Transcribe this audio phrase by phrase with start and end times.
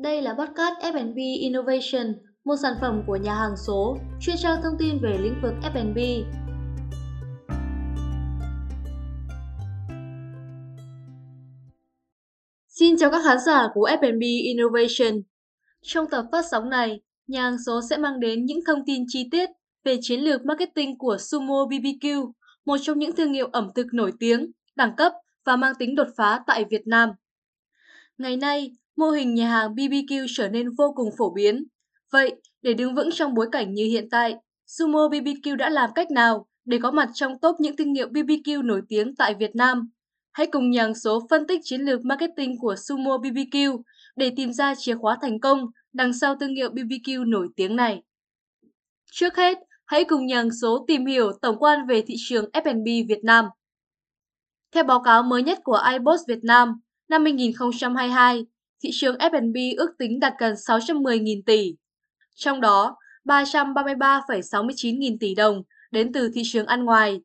[0.00, 2.14] Đây là podcast F&B Innovation,
[2.44, 5.98] một sản phẩm của nhà hàng số, chuyên trang thông tin về lĩnh vực F&B.
[12.68, 15.22] Xin chào các khán giả của F&B Innovation.
[15.82, 19.28] Trong tập phát sóng này, nhà hàng số sẽ mang đến những thông tin chi
[19.30, 19.50] tiết
[19.84, 22.32] về chiến lược marketing của Sumo BBQ,
[22.64, 25.12] một trong những thương hiệu ẩm thực nổi tiếng, đẳng cấp
[25.44, 27.10] và mang tính đột phá tại Việt Nam.
[28.18, 31.64] Ngày nay, mô hình nhà hàng BBQ trở nên vô cùng phổ biến.
[32.12, 34.34] Vậy, để đứng vững trong bối cảnh như hiện tại,
[34.66, 38.62] Sumo BBQ đã làm cách nào để có mặt trong top những thương hiệu BBQ
[38.62, 39.90] nổi tiếng tại Việt Nam?
[40.32, 43.82] Hãy cùng nhàng số phân tích chiến lược marketing của Sumo BBQ
[44.16, 48.02] để tìm ra chìa khóa thành công đằng sau thương hiệu BBQ nổi tiếng này.
[49.12, 53.24] Trước hết, hãy cùng nhàng số tìm hiểu tổng quan về thị trường F&B Việt
[53.24, 53.44] Nam.
[54.72, 58.44] Theo báo cáo mới nhất của iBoss Việt Nam, năm 2022,
[58.82, 61.74] thị trường F&B ước tính đạt gần 610.000 tỷ.
[62.34, 67.20] Trong đó, 333,69 nghìn tỷ đồng đến từ thị trường ăn ngoài.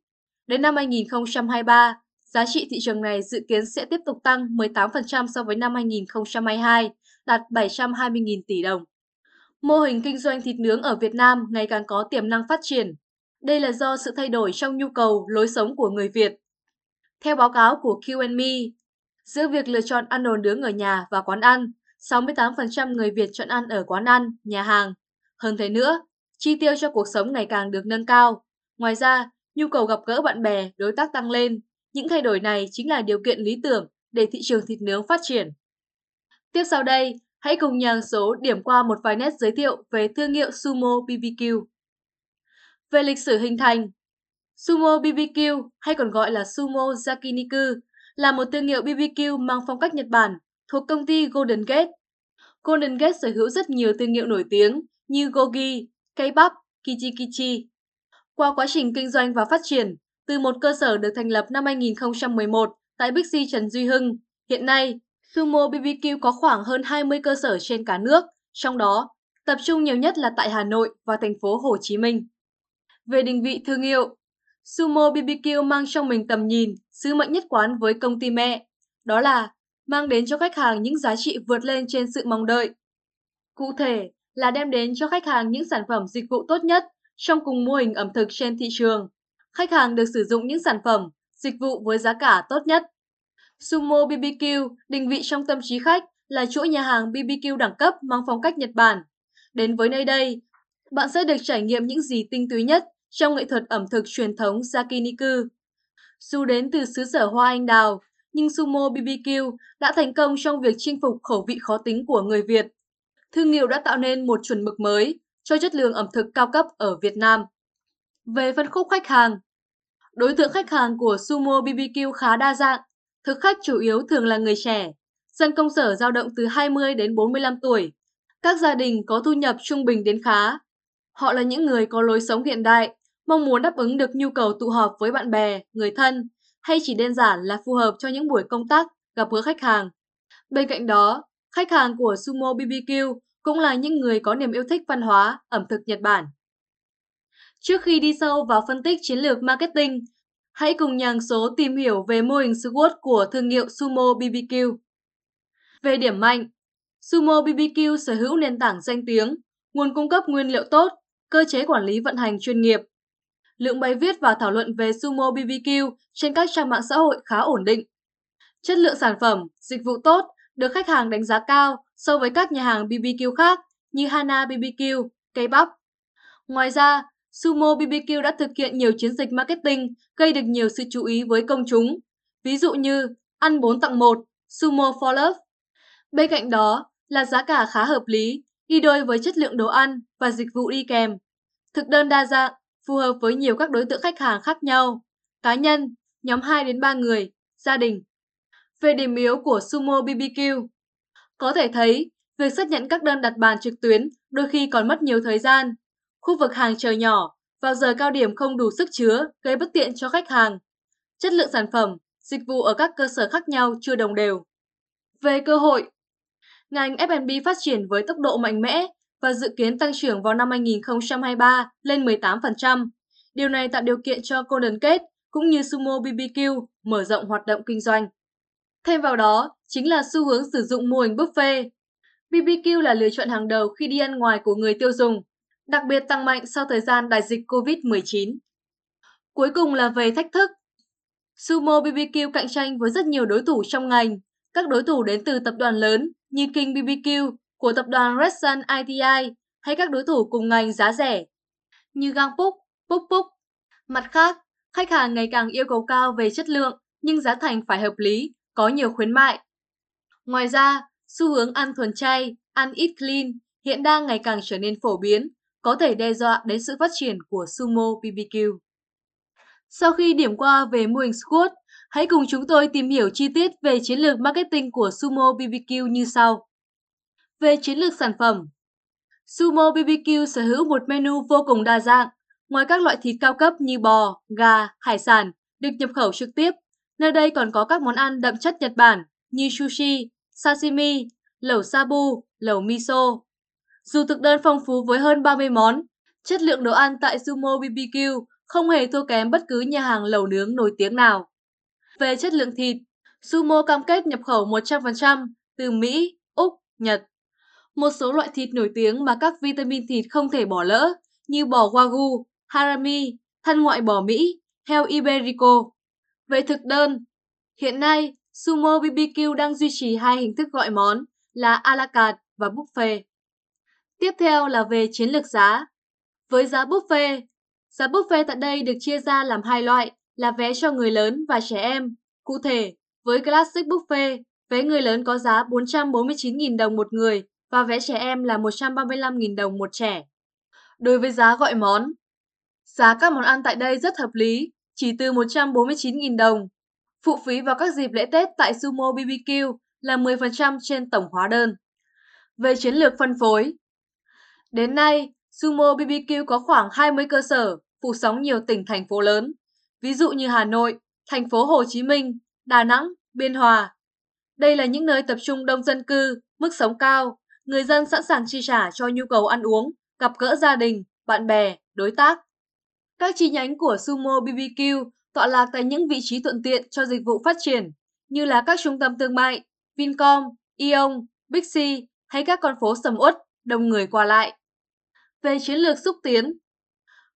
[0.47, 5.27] Đến năm 2023, giá trị thị trường này dự kiến sẽ tiếp tục tăng 18%
[5.27, 6.89] so với năm 2022,
[7.25, 8.83] đạt 720.000 tỷ đồng.
[9.61, 12.59] Mô hình kinh doanh thịt nướng ở Việt Nam ngày càng có tiềm năng phát
[12.63, 12.95] triển.
[13.41, 16.35] Đây là do sự thay đổi trong nhu cầu, lối sống của người Việt.
[17.21, 18.71] Theo báo cáo của Q&Me,
[19.25, 23.29] Giữa việc lựa chọn ăn đồ nướng ở nhà và quán ăn, 68% người Việt
[23.33, 24.93] chọn ăn ở quán ăn, nhà hàng.
[25.37, 26.01] Hơn thế nữa,
[26.37, 28.45] chi tiêu cho cuộc sống ngày càng được nâng cao.
[28.77, 31.59] Ngoài ra, nhu cầu gặp gỡ bạn bè, đối tác tăng lên.
[31.93, 35.07] Những thay đổi này chính là điều kiện lý tưởng để thị trường thịt nướng
[35.07, 35.49] phát triển.
[36.51, 40.07] Tiếp sau đây, hãy cùng nhàng số điểm qua một vài nét giới thiệu về
[40.07, 41.65] thương hiệu Sumo BBQ.
[42.91, 43.89] Về lịch sử hình thành,
[44.55, 47.79] Sumo BBQ hay còn gọi là Sumo Yakiniku
[48.16, 50.38] là một thương hiệu BBQ mang phong cách Nhật Bản
[50.71, 51.91] thuộc công ty Golden Gate.
[52.63, 56.52] Golden Gate sở hữu rất nhiều thương hiệu nổi tiếng như Gogi, K-pop,
[56.83, 57.67] Kichi
[58.36, 59.95] Qua quá trình kinh doanh và phát triển,
[60.27, 64.17] từ một cơ sở được thành lập năm 2011 tại Bixi Trần Duy Hưng,
[64.49, 64.99] hiện nay
[65.33, 69.09] Sumo BBQ có khoảng hơn 20 cơ sở trên cả nước, trong đó
[69.45, 72.27] tập trung nhiều nhất là tại Hà Nội và thành phố Hồ Chí Minh.
[73.05, 74.15] Về định vị thương hiệu,
[74.65, 78.65] Sumo BBQ mang trong mình tầm nhìn, sứ mệnh nhất quán với công ty mẹ,
[79.03, 79.53] đó là
[79.87, 82.70] mang đến cho khách hàng những giá trị vượt lên trên sự mong đợi.
[83.55, 86.83] Cụ thể là đem đến cho khách hàng những sản phẩm dịch vụ tốt nhất
[87.15, 89.09] trong cùng mô hình ẩm thực trên thị trường.
[89.53, 92.83] Khách hàng được sử dụng những sản phẩm, dịch vụ với giá cả tốt nhất.
[93.59, 97.93] Sumo BBQ định vị trong tâm trí khách là chuỗi nhà hàng BBQ đẳng cấp
[98.02, 98.97] mang phong cách Nhật Bản.
[99.53, 100.42] Đến với nơi đây,
[100.92, 104.03] bạn sẽ được trải nghiệm những gì tinh túy nhất trong nghệ thuật ẩm thực
[104.05, 105.48] truyền thống Yakiniku.
[106.20, 108.02] Dù đến từ xứ sở hoa anh đào,
[108.33, 112.21] nhưng Sumo BBQ đã thành công trong việc chinh phục khẩu vị khó tính của
[112.21, 112.67] người Việt.
[113.31, 116.49] Thương hiệu đã tạo nên một chuẩn mực mới cho chất lượng ẩm thực cao
[116.53, 117.42] cấp ở Việt Nam.
[118.26, 119.37] Về phân khúc khách hàng,
[120.15, 122.80] đối tượng khách hàng của Sumo BBQ khá đa dạng.
[123.23, 124.92] Thực khách chủ yếu thường là người trẻ,
[125.33, 127.92] dân công sở dao động từ 20 đến 45 tuổi,
[128.42, 130.57] các gia đình có thu nhập trung bình đến khá.
[131.12, 132.95] Họ là những người có lối sống hiện đại,
[133.27, 136.30] mong muốn đáp ứng được nhu cầu tụ họp với bạn bè, người thân
[136.62, 139.62] hay chỉ đơn giản là phù hợp cho những buổi công tác gặp gỡ khách
[139.62, 139.89] hàng.
[140.50, 141.24] Bên cạnh đó,
[141.56, 145.39] khách hàng của Sumo BBQ cũng là những người có niềm yêu thích văn hóa,
[145.50, 146.25] ẩm thực Nhật Bản.
[147.59, 150.00] Trước khi đi sâu vào phân tích chiến lược marketing,
[150.51, 154.77] hãy cùng nhàng số tìm hiểu về mô hình SWOT của thương hiệu Sumo BBQ.
[155.83, 156.47] Về điểm mạnh,
[157.01, 159.35] Sumo BBQ sở hữu nền tảng danh tiếng,
[159.74, 160.91] nguồn cung cấp nguyên liệu tốt,
[161.30, 162.80] cơ chế quản lý vận hành chuyên nghiệp,
[163.57, 167.18] lượng bài viết và thảo luận về Sumo BBQ trên các trang mạng xã hội
[167.25, 167.86] khá ổn định.
[168.62, 170.25] Chất lượng sản phẩm, dịch vụ tốt
[170.56, 173.60] được khách hàng đánh giá cao so với các nhà hàng BBQ khác
[173.92, 175.68] như Hana BBQ, K-pop.
[176.48, 180.83] Ngoài ra, Sumo BBQ đã thực hiện nhiều chiến dịch marketing gây được nhiều sự
[180.92, 182.00] chú ý với công chúng,
[182.44, 183.07] ví dụ như
[183.39, 184.18] ăn 4 tặng 1,
[184.50, 185.39] Sumo for Love.
[186.12, 189.68] Bên cạnh đó là giá cả khá hợp lý, đi đôi với chất lượng đồ
[189.68, 191.18] ăn và dịch vụ đi kèm.
[191.74, 192.53] Thực đơn đa dạng,
[192.87, 195.01] phù hợp với nhiều các đối tượng khách hàng khác nhau,
[195.43, 198.03] cá nhân, nhóm 2 đến 3 người, gia đình.
[198.81, 200.67] Về điểm yếu của Sumo BBQ,
[201.37, 204.87] có thể thấy việc xác nhận các đơn đặt bàn trực tuyến đôi khi còn
[204.87, 205.75] mất nhiều thời gian.
[206.21, 209.69] Khu vực hàng chờ nhỏ, vào giờ cao điểm không đủ sức chứa, gây bất
[209.73, 210.57] tiện cho khách hàng.
[211.17, 214.43] Chất lượng sản phẩm, dịch vụ ở các cơ sở khác nhau chưa đồng đều.
[215.21, 215.89] Về cơ hội,
[216.69, 218.88] ngành F&B phát triển với tốc độ mạnh mẽ
[219.25, 222.89] và dự kiến tăng trưởng vào năm 2023 lên 18%.
[223.36, 227.45] Điều này tạo điều kiện cho Golden Gate cũng như Sumo BBQ mở rộng hoạt
[227.45, 228.07] động kinh doanh.
[228.83, 231.69] Thêm vào đó, chính là xu hướng sử dụng mô hình buffet.
[232.31, 235.22] BBQ là lựa chọn hàng đầu khi đi ăn ngoài của người tiêu dùng,
[235.68, 238.38] đặc biệt tăng mạnh sau thời gian đại dịch COVID-19.
[239.33, 240.50] Cuối cùng là về thách thức.
[241.36, 244.19] Sumo BBQ cạnh tranh với rất nhiều đối thủ trong ngành.
[244.54, 248.33] Các đối thủ đến từ tập đoàn lớn như King BBQ của tập đoàn Red
[248.41, 251.25] Sun ITI hay các đối thủ cùng ngành giá rẻ
[251.93, 252.55] như Gang Púc,
[252.89, 253.03] Púc
[253.87, 254.37] Mặt khác,
[254.73, 257.93] khách hàng ngày càng yêu cầu cao về chất lượng nhưng giá thành phải hợp
[257.97, 259.39] lý, có nhiều khuyến mại.
[260.25, 264.57] Ngoài ra, xu hướng ăn thuần chay, ăn ít clean hiện đang ngày càng trở
[264.57, 265.27] nên phổ biến,
[265.61, 268.57] có thể đe dọa đến sự phát triển của Sumo BBQ.
[269.69, 271.51] Sau khi điểm qua về mô hình squat,
[271.89, 275.87] hãy cùng chúng tôi tìm hiểu chi tiết về chiến lược marketing của Sumo BBQ
[275.87, 276.47] như sau.
[277.39, 278.47] Về chiến lược sản phẩm,
[279.25, 282.07] Sumo BBQ sở hữu một menu vô cùng đa dạng.
[282.49, 286.29] Ngoài các loại thịt cao cấp như bò, gà, hải sản được nhập khẩu trực
[286.35, 286.51] tiếp,
[286.97, 291.07] nơi đây còn có các món ăn đậm chất Nhật Bản như sushi, sashimi,
[291.39, 293.19] lẩu sabu, lẩu miso.
[293.83, 295.81] Dù thực đơn phong phú với hơn 30 món,
[296.23, 300.03] chất lượng đồ ăn tại Sumo BBQ không hề thua kém bất cứ nhà hàng
[300.03, 301.29] lẩu nướng nổi tiếng nào.
[301.99, 302.77] Về chất lượng thịt,
[303.21, 305.27] Sumo cam kết nhập khẩu 100%
[305.57, 307.03] từ Mỹ, Úc, Nhật.
[307.75, 310.94] Một số loại thịt nổi tiếng mà các vitamin thịt không thể bỏ lỡ
[311.27, 314.39] như bò Wagyu, Harami, thân ngoại bò Mỹ,
[314.69, 315.63] heo Iberico.
[316.27, 317.06] Về thực đơn,
[317.62, 321.86] hiện nay Sumo BBQ đang duy trì hai hình thức gọi món là a la
[321.86, 323.01] carte và buffet.
[324.00, 325.66] Tiếp theo là về chiến lược giá.
[326.30, 327.22] Với giá buffet,
[327.69, 331.25] giá buffet tại đây được chia ra làm hai loại là vé cho người lớn
[331.30, 331.95] và trẻ em.
[332.24, 337.63] Cụ thể, với Classic Buffet, vé người lớn có giá 449.000 đồng một người và
[337.63, 340.03] vé trẻ em là 135.000 đồng một trẻ.
[340.80, 341.92] Đối với giá gọi món,
[342.65, 346.47] giá các món ăn tại đây rất hợp lý, chỉ từ 149.000 đồng.
[347.06, 351.27] Phụ phí vào các dịp lễ Tết tại Sumo BBQ là 10% trên tổng hóa
[351.27, 351.56] đơn.
[352.38, 353.53] Về chiến lược phân phối,
[354.51, 359.01] đến nay, Sumo BBQ có khoảng 20 cơ sở phủ sóng nhiều tỉnh thành phố
[359.01, 359.33] lớn,
[359.81, 363.75] ví dụ như Hà Nội, thành phố Hồ Chí Minh, Đà Nẵng, Biên Hòa.
[364.38, 368.03] Đây là những nơi tập trung đông dân cư, mức sống cao, người dân sẵn
[368.03, 371.92] sàng chi trả cho nhu cầu ăn uống, gặp gỡ gia đình, bạn bè, đối
[371.92, 372.19] tác.
[373.00, 376.86] Các chi nhánh của Sumo BBQ tọa lạc tại những vị trí thuận tiện cho
[376.86, 377.71] dịch vụ phát triển,
[378.09, 379.44] như là các trung tâm thương mại,
[379.77, 380.24] Vincom,
[380.56, 384.38] Ion, Bixi hay các con phố sầm uất, đông người qua lại.
[385.21, 386.33] Về chiến lược xúc tiến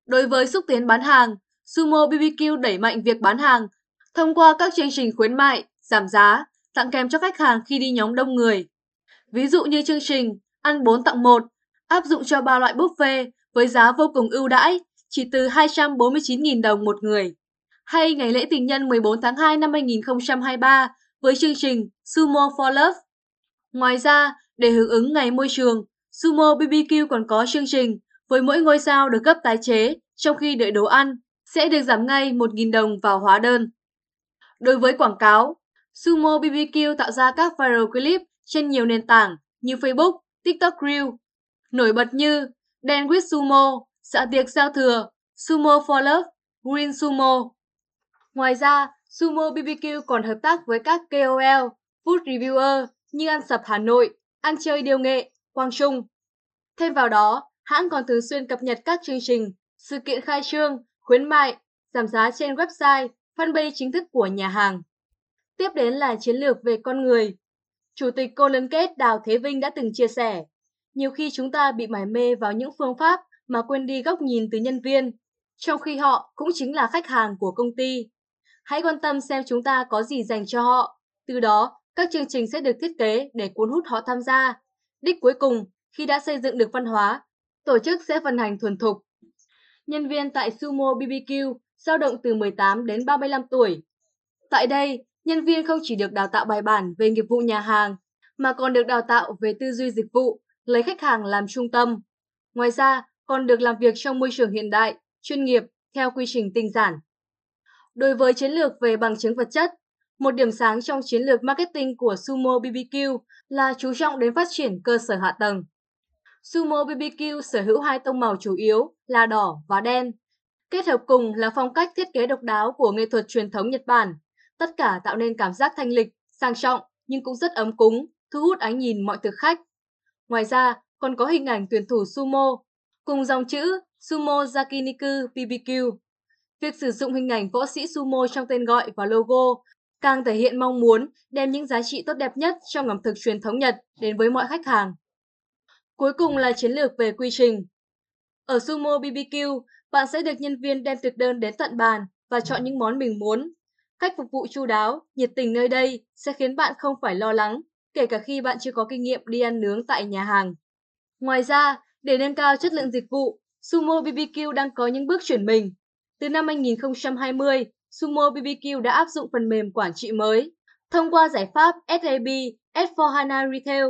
[0.05, 1.35] Đối với xúc tiến bán hàng,
[1.65, 3.67] Sumo BBQ đẩy mạnh việc bán hàng
[4.13, 7.79] thông qua các chương trình khuyến mại, giảm giá, tặng kèm cho khách hàng khi
[7.79, 8.67] đi nhóm đông người.
[9.31, 11.43] Ví dụ như chương trình ăn 4 tặng 1
[11.87, 14.79] áp dụng cho 3 loại buffet với giá vô cùng ưu đãi,
[15.09, 17.35] chỉ từ 249.000 đồng một người.
[17.85, 20.89] Hay ngày lễ tình nhân 14 tháng 2 năm 2023
[21.21, 22.99] với chương trình Sumo for Love.
[23.73, 27.99] Ngoài ra, để hưởng ứng ngày môi trường, Sumo BBQ còn có chương trình
[28.29, 31.15] với mỗi ngôi sao được cấp tái chế trong khi đợi đồ ăn
[31.45, 33.71] sẽ được giảm ngay 1.000 đồng vào hóa đơn.
[34.59, 35.55] Đối với quảng cáo,
[35.93, 41.05] Sumo BBQ tạo ra các viral clip trên nhiều nền tảng như Facebook, TikTok Reel.
[41.71, 42.47] Nổi bật như
[42.81, 46.29] Dan with Sumo, dạ tiệc giao thừa, Sumo for Love,
[46.63, 47.51] Green Sumo.
[48.33, 51.67] Ngoài ra, Sumo BBQ còn hợp tác với các KOL,
[52.05, 54.09] food reviewer như Ăn Sập Hà Nội,
[54.41, 56.07] Ăn Chơi Điều Nghệ, Quang Trung.
[56.77, 60.41] Thêm vào đó, hãng còn thường xuyên cập nhật các chương trình, sự kiện khai
[60.43, 61.57] trương, khuyến mại,
[61.93, 64.81] giảm giá trên website, fanpage chính thức của nhà hàng.
[65.57, 67.37] Tiếp đến là chiến lược về con người.
[67.99, 70.43] Chủ tịch cô lân kết Đào Thế Vinh đã từng chia sẻ,
[70.93, 74.21] nhiều khi chúng ta bị mải mê vào những phương pháp mà quên đi góc
[74.21, 75.11] nhìn từ nhân viên,
[75.57, 78.09] trong khi họ cũng chính là khách hàng của công ty.
[78.63, 82.27] Hãy quan tâm xem chúng ta có gì dành cho họ, từ đó các chương
[82.27, 84.61] trình sẽ được thiết kế để cuốn hút họ tham gia.
[85.01, 85.65] Đích cuối cùng,
[85.97, 87.21] khi đã xây dựng được văn hóa,
[87.65, 88.97] tổ chức sẽ vận hành thuần thục.
[89.87, 93.81] Nhân viên tại Sumo BBQ dao động từ 18 đến 35 tuổi.
[94.49, 97.59] Tại đây, nhân viên không chỉ được đào tạo bài bản về nghiệp vụ nhà
[97.59, 97.95] hàng,
[98.37, 101.71] mà còn được đào tạo về tư duy dịch vụ, lấy khách hàng làm trung
[101.71, 102.01] tâm.
[102.53, 105.63] Ngoài ra, còn được làm việc trong môi trường hiện đại, chuyên nghiệp,
[105.95, 106.93] theo quy trình tinh giản.
[107.95, 109.71] Đối với chiến lược về bằng chứng vật chất,
[110.19, 113.19] một điểm sáng trong chiến lược marketing của Sumo BBQ
[113.49, 115.63] là chú trọng đến phát triển cơ sở hạ tầng.
[116.43, 120.11] Sumo BBQ sở hữu hai tông màu chủ yếu là đỏ và đen.
[120.69, 123.69] Kết hợp cùng là phong cách thiết kế độc đáo của nghệ thuật truyền thống
[123.69, 124.13] Nhật Bản.
[124.59, 128.05] Tất cả tạo nên cảm giác thanh lịch, sang trọng nhưng cũng rất ấm cúng,
[128.31, 129.59] thu hút ánh nhìn mọi thực khách.
[130.27, 132.57] Ngoài ra, còn có hình ảnh tuyển thủ sumo
[133.05, 135.97] cùng dòng chữ Sumo Yakiniku BBQ.
[136.61, 139.61] Việc sử dụng hình ảnh võ sĩ sumo trong tên gọi và logo
[140.01, 143.13] càng thể hiện mong muốn đem những giá trị tốt đẹp nhất trong ẩm thực
[143.19, 144.93] truyền thống Nhật đến với mọi khách hàng.
[145.95, 147.65] Cuối cùng là chiến lược về quy trình.
[148.45, 149.61] Ở Sumo BBQ,
[149.91, 152.99] bạn sẽ được nhân viên đem thực đơn đến tận bàn và chọn những món
[152.99, 153.53] mình muốn.
[153.99, 157.31] Cách phục vụ chu đáo, nhiệt tình nơi đây sẽ khiến bạn không phải lo
[157.31, 157.61] lắng,
[157.93, 160.53] kể cả khi bạn chưa có kinh nghiệm đi ăn nướng tại nhà hàng.
[161.19, 165.21] Ngoài ra, để nâng cao chất lượng dịch vụ, Sumo BBQ đang có những bước
[165.23, 165.73] chuyển mình.
[166.19, 170.51] Từ năm 2020, Sumo BBQ đã áp dụng phần mềm quản trị mới.
[170.91, 172.27] Thông qua giải pháp SAP
[172.73, 173.85] S4HANA Retail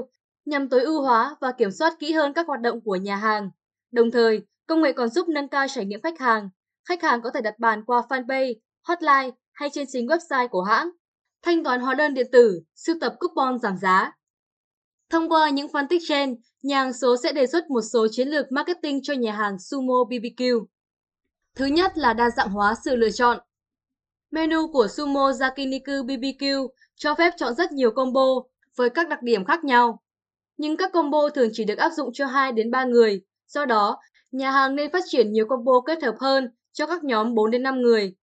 [0.45, 3.49] nhằm tối ưu hóa và kiểm soát kỹ hơn các hoạt động của nhà hàng.
[3.91, 6.49] Đồng thời, công nghệ còn giúp nâng cao trải nghiệm khách hàng.
[6.87, 10.89] Khách hàng có thể đặt bàn qua fanpage, hotline hay trên chính website của hãng.
[11.41, 14.11] Thanh toán hóa đơn điện tử, sưu tập coupon giảm giá.
[15.09, 18.27] Thông qua những phân tích trên, nhà hàng số sẽ đề xuất một số chiến
[18.27, 20.65] lược marketing cho nhà hàng Sumo BBQ.
[21.55, 23.39] Thứ nhất là đa dạng hóa sự lựa chọn.
[24.31, 28.27] Menu của Sumo Yakiniku BBQ cho phép chọn rất nhiều combo
[28.75, 30.01] với các đặc điểm khác nhau.
[30.57, 33.99] Nhưng các combo thường chỉ được áp dụng cho 2 đến 3 người, do đó
[34.31, 37.63] nhà hàng nên phát triển nhiều combo kết hợp hơn cho các nhóm 4 đến
[37.63, 38.15] 5 người.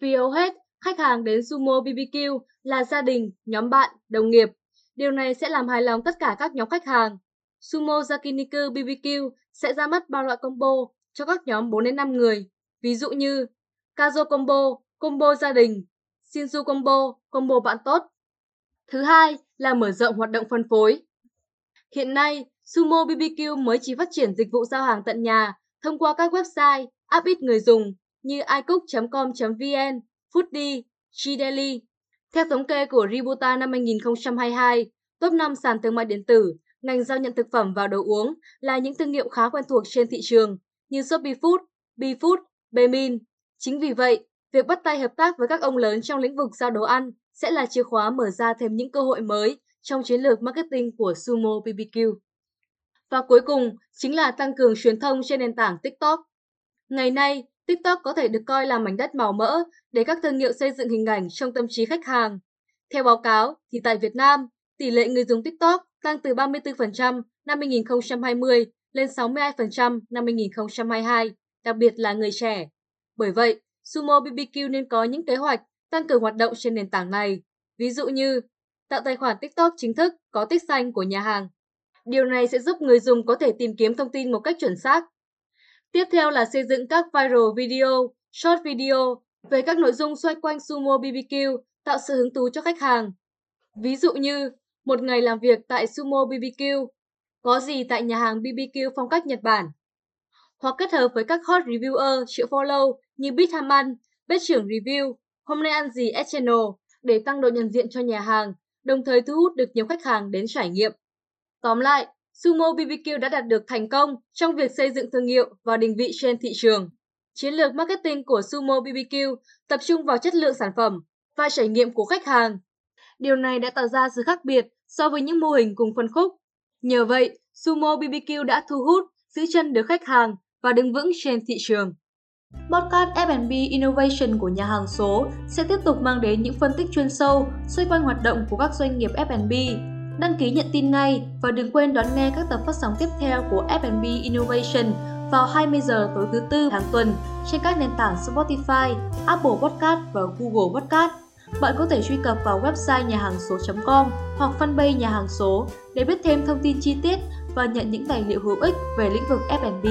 [0.00, 4.48] Vì hầu hết, khách hàng đến Sumo BBQ là gia đình, nhóm bạn, đồng nghiệp.
[4.96, 7.18] Điều này sẽ làm hài lòng tất cả các nhóm khách hàng.
[7.60, 10.74] Sumo Yakiniku BBQ sẽ ra mắt ba loại combo
[11.12, 12.50] cho các nhóm 4 đến 5 người.
[12.82, 13.46] Ví dụ như
[13.96, 15.84] Kazo combo, combo gia đình,
[16.32, 18.02] Shinzu combo, combo bạn tốt.
[18.92, 21.02] Thứ hai là mở rộng hoạt động phân phối.
[21.94, 25.98] Hiện nay, Sumo BBQ mới chỉ phát triển dịch vụ giao hàng tận nhà thông
[25.98, 30.00] qua các website, app ít người dùng như icook.com.vn,
[30.34, 30.82] Foodie,
[31.24, 31.80] Gdeli.
[32.34, 34.90] Theo thống kê của Ributa năm 2022,
[35.20, 38.34] top 5 sàn thương mại điện tử, ngành giao nhận thực phẩm và đồ uống
[38.60, 41.58] là những thương hiệu khá quen thuộc trên thị trường như Shopee Food,
[41.96, 42.36] BeFood,
[42.70, 43.18] Bemin.
[43.58, 46.50] Chính vì vậy, việc bắt tay hợp tác với các ông lớn trong lĩnh vực
[46.56, 50.02] giao đồ ăn sẽ là chìa khóa mở ra thêm những cơ hội mới trong
[50.02, 52.14] chiến lược marketing của Sumo BBQ.
[53.10, 56.20] Và cuối cùng chính là tăng cường truyền thông trên nền tảng TikTok.
[56.88, 60.38] Ngày nay, TikTok có thể được coi là mảnh đất màu mỡ để các thương
[60.38, 62.38] hiệu xây dựng hình ảnh trong tâm trí khách hàng.
[62.94, 64.46] Theo báo cáo, thì tại Việt Nam,
[64.78, 71.30] tỷ lệ người dùng TikTok tăng từ 34% năm 2020 lên 62% năm 2022,
[71.64, 72.68] đặc biệt là người trẻ.
[73.16, 76.90] Bởi vậy, Sumo BBQ nên có những kế hoạch tăng cường hoạt động trên nền
[76.90, 77.42] tảng này,
[77.78, 78.40] ví dụ như
[78.88, 81.48] tạo tài khoản TikTok chính thức có tích xanh của nhà hàng.
[82.04, 84.76] Điều này sẽ giúp người dùng có thể tìm kiếm thông tin một cách chuẩn
[84.76, 85.04] xác.
[85.96, 90.34] Tiếp theo là xây dựng các viral video, short video về các nội dung xoay
[90.34, 93.12] quanh Sumo BBQ tạo sự hứng thú cho khách hàng.
[93.82, 94.50] Ví dụ như
[94.84, 96.86] một ngày làm việc tại Sumo BBQ,
[97.42, 99.66] có gì tại nhà hàng BBQ phong cách Nhật Bản.
[100.58, 103.94] Hoặc kết hợp với các hot reviewer triệu follow như Bit Haman,
[104.26, 106.64] bếp trưởng review, hôm nay ăn gì S channel
[107.02, 108.52] để tăng độ nhận diện cho nhà hàng,
[108.84, 110.92] đồng thời thu hút được nhiều khách hàng đến trải nghiệm.
[111.62, 112.06] Tóm lại,
[112.44, 115.94] Sumo BBQ đã đạt được thành công trong việc xây dựng thương hiệu và định
[115.98, 116.90] vị trên thị trường.
[117.34, 119.36] Chiến lược marketing của Sumo BBQ
[119.68, 121.00] tập trung vào chất lượng sản phẩm
[121.36, 122.58] và trải nghiệm của khách hàng.
[123.18, 126.06] Điều này đã tạo ra sự khác biệt so với những mô hình cùng phân
[126.14, 126.32] khúc.
[126.82, 131.10] Nhờ vậy, Sumo BBQ đã thu hút, giữ chân được khách hàng và đứng vững
[131.22, 131.94] trên thị trường.
[132.54, 136.86] Podcast F&B Innovation của nhà hàng số sẽ tiếp tục mang đến những phân tích
[136.92, 139.52] chuyên sâu xoay quanh hoạt động của các doanh nghiệp F&B.
[140.18, 143.08] Đăng ký nhận tin ngay và đừng quên đón nghe các tập phát sóng tiếp
[143.20, 144.92] theo của F&B Innovation
[145.30, 147.14] vào 20 giờ tối thứ tư hàng tuần
[147.52, 148.94] trên các nền tảng Spotify,
[149.26, 151.12] Apple Podcast và Google Podcast.
[151.60, 154.06] Bạn có thể truy cập vào website nhà hàng số.com
[154.38, 157.18] hoặc fanpage nhà hàng số để biết thêm thông tin chi tiết
[157.54, 159.86] và nhận những tài liệu hữu ích về lĩnh vực F&B.